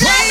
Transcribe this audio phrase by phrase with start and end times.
[0.00, 0.29] play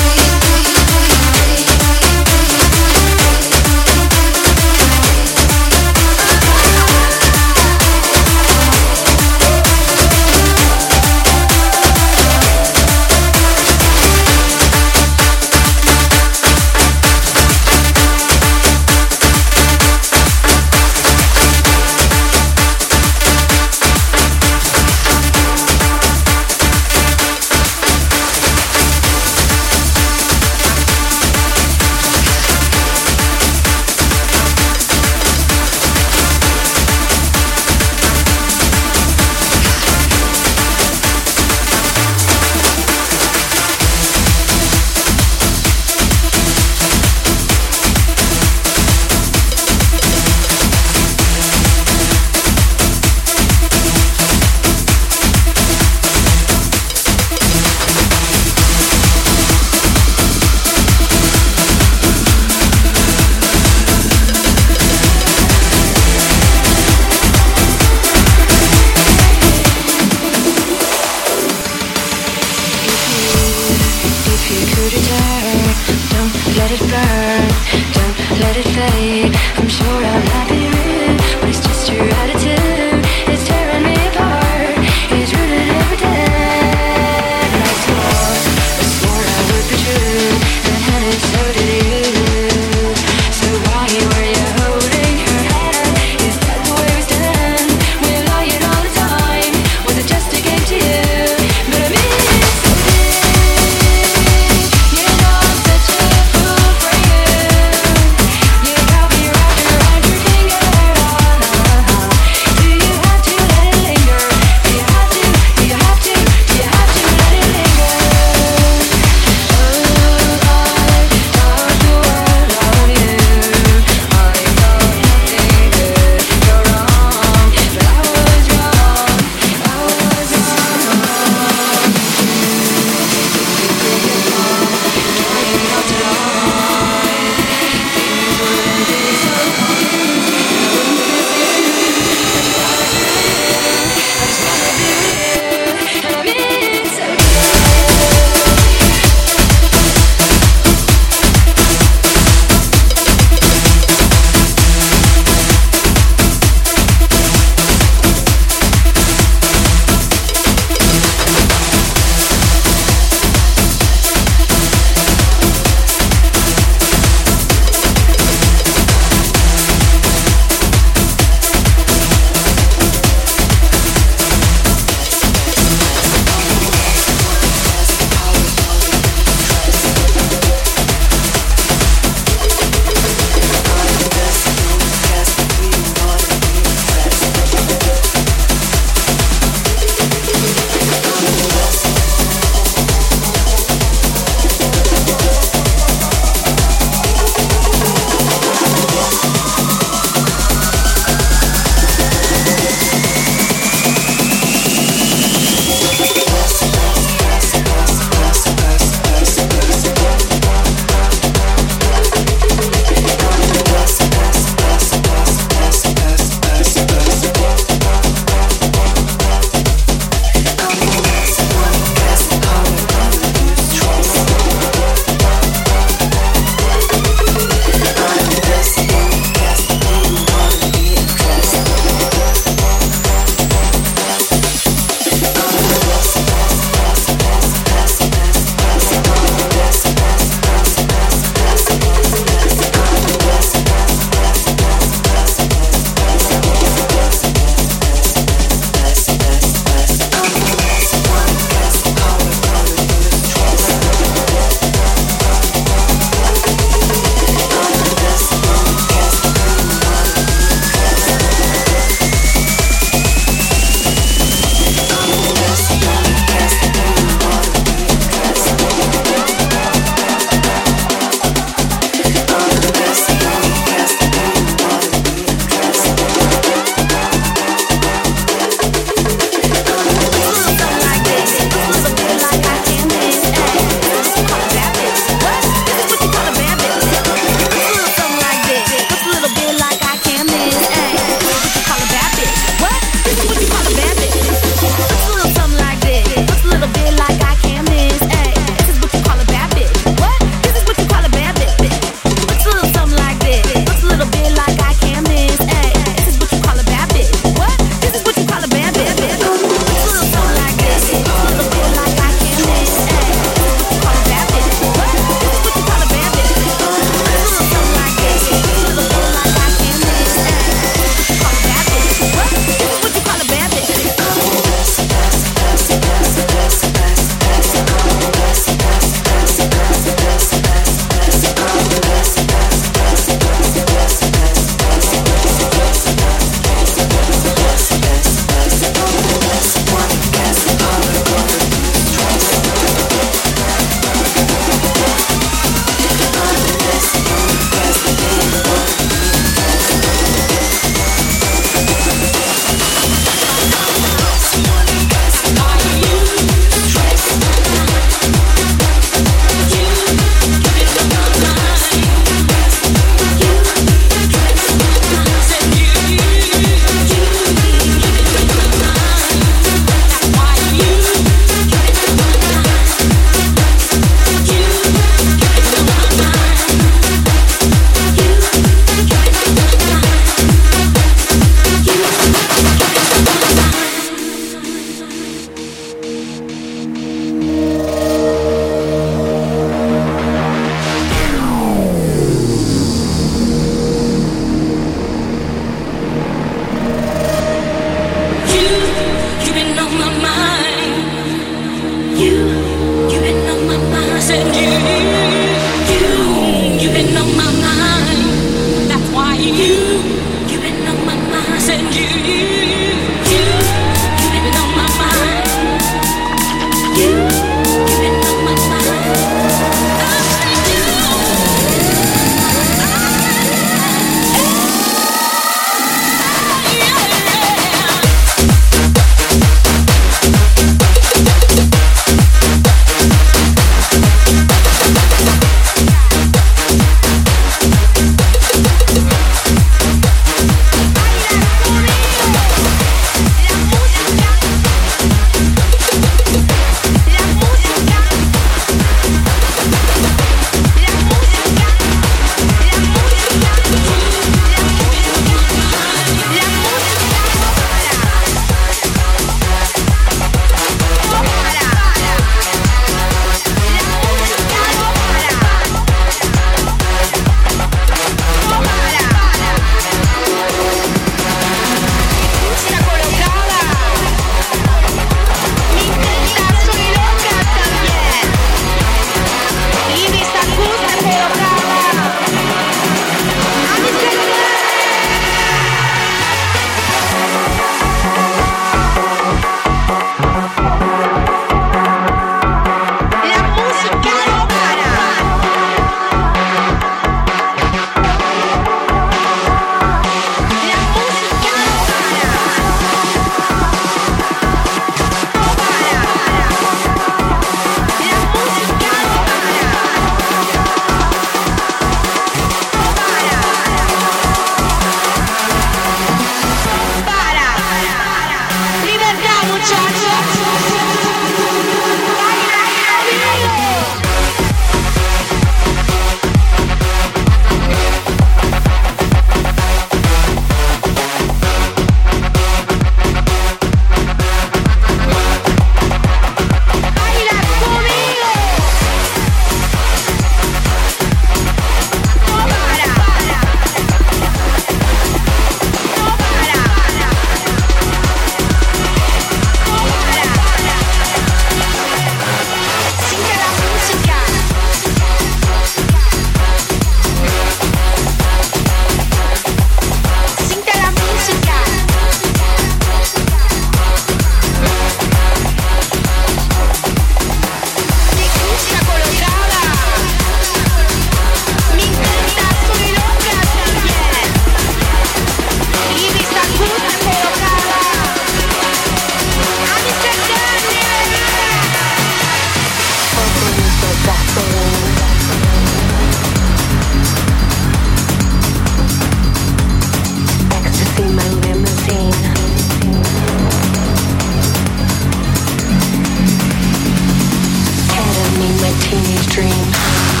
[598.59, 600.00] teenage dreams.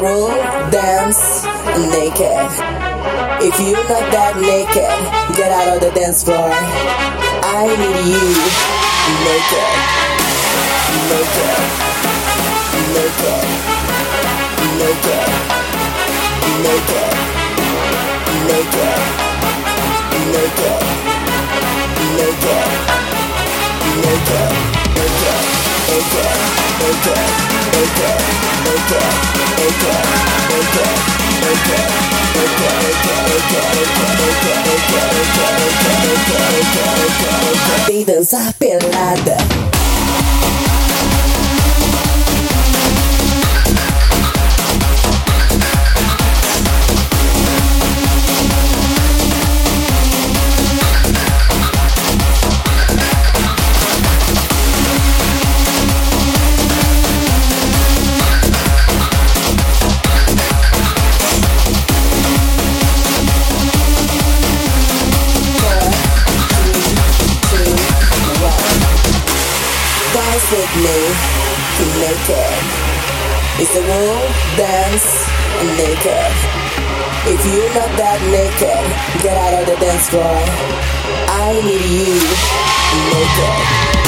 [0.00, 0.28] Rule
[0.70, 1.44] dance
[1.92, 2.48] naked?
[3.44, 4.96] If you're not that naked,
[5.36, 6.48] get out of the dance floor.
[6.48, 8.24] I need you
[9.28, 9.76] naked,
[11.04, 11.60] naked,
[12.96, 13.44] naked,
[14.80, 15.28] naked,
[16.64, 17.12] naked,
[18.48, 19.00] naked,
[20.32, 20.80] naked,
[22.16, 22.68] naked,
[24.00, 24.79] naked.
[37.86, 39.79] Vem dançar pelada.
[73.62, 74.22] It's a rule,
[74.56, 75.28] dance
[75.76, 76.32] naked.
[77.28, 80.40] If you're not that naked, get out of the dance floor.
[81.28, 82.16] I need you
[83.12, 83.99] naked.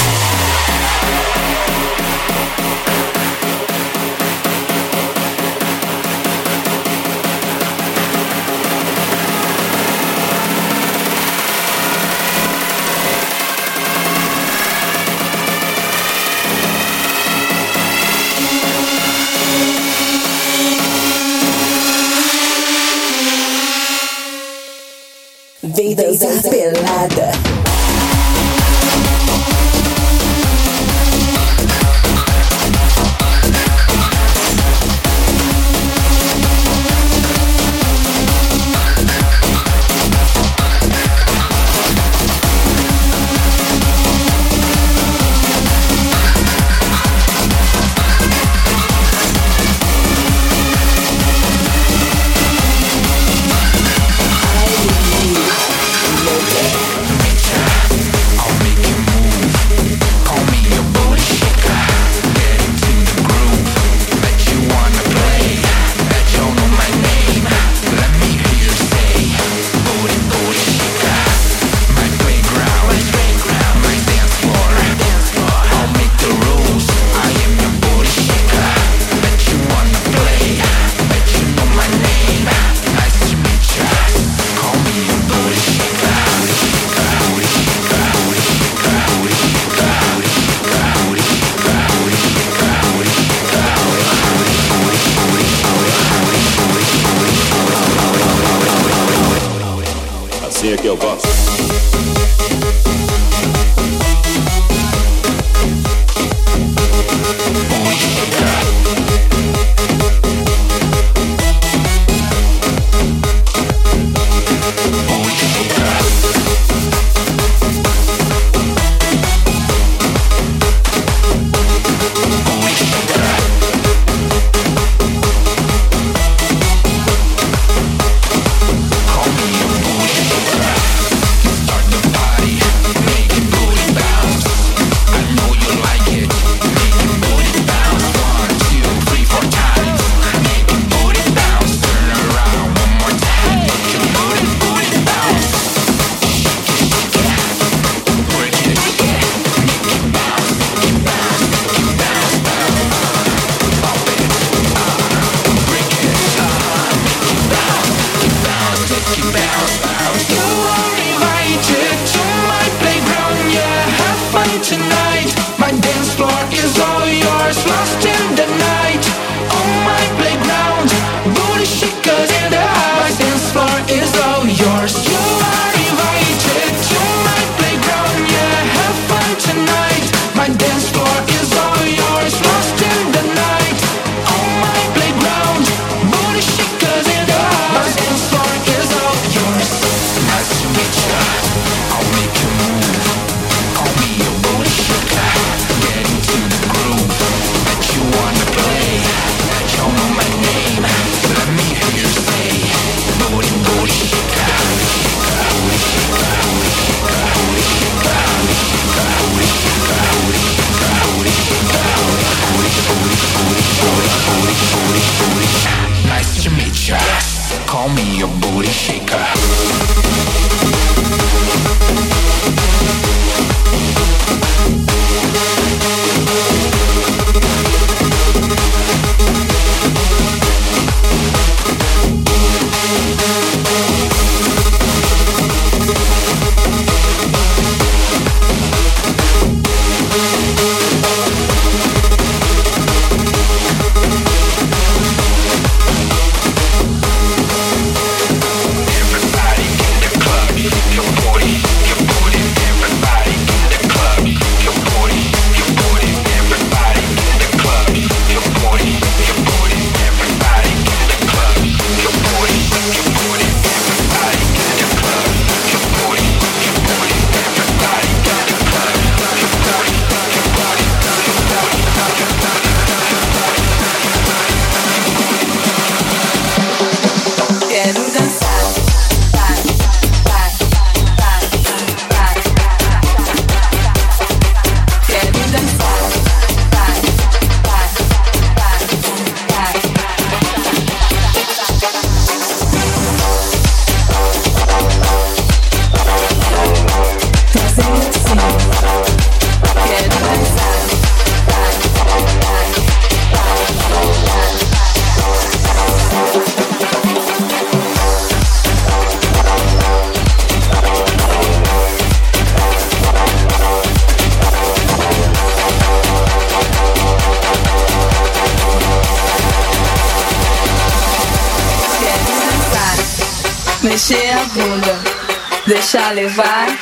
[325.92, 326.81] Deixar levar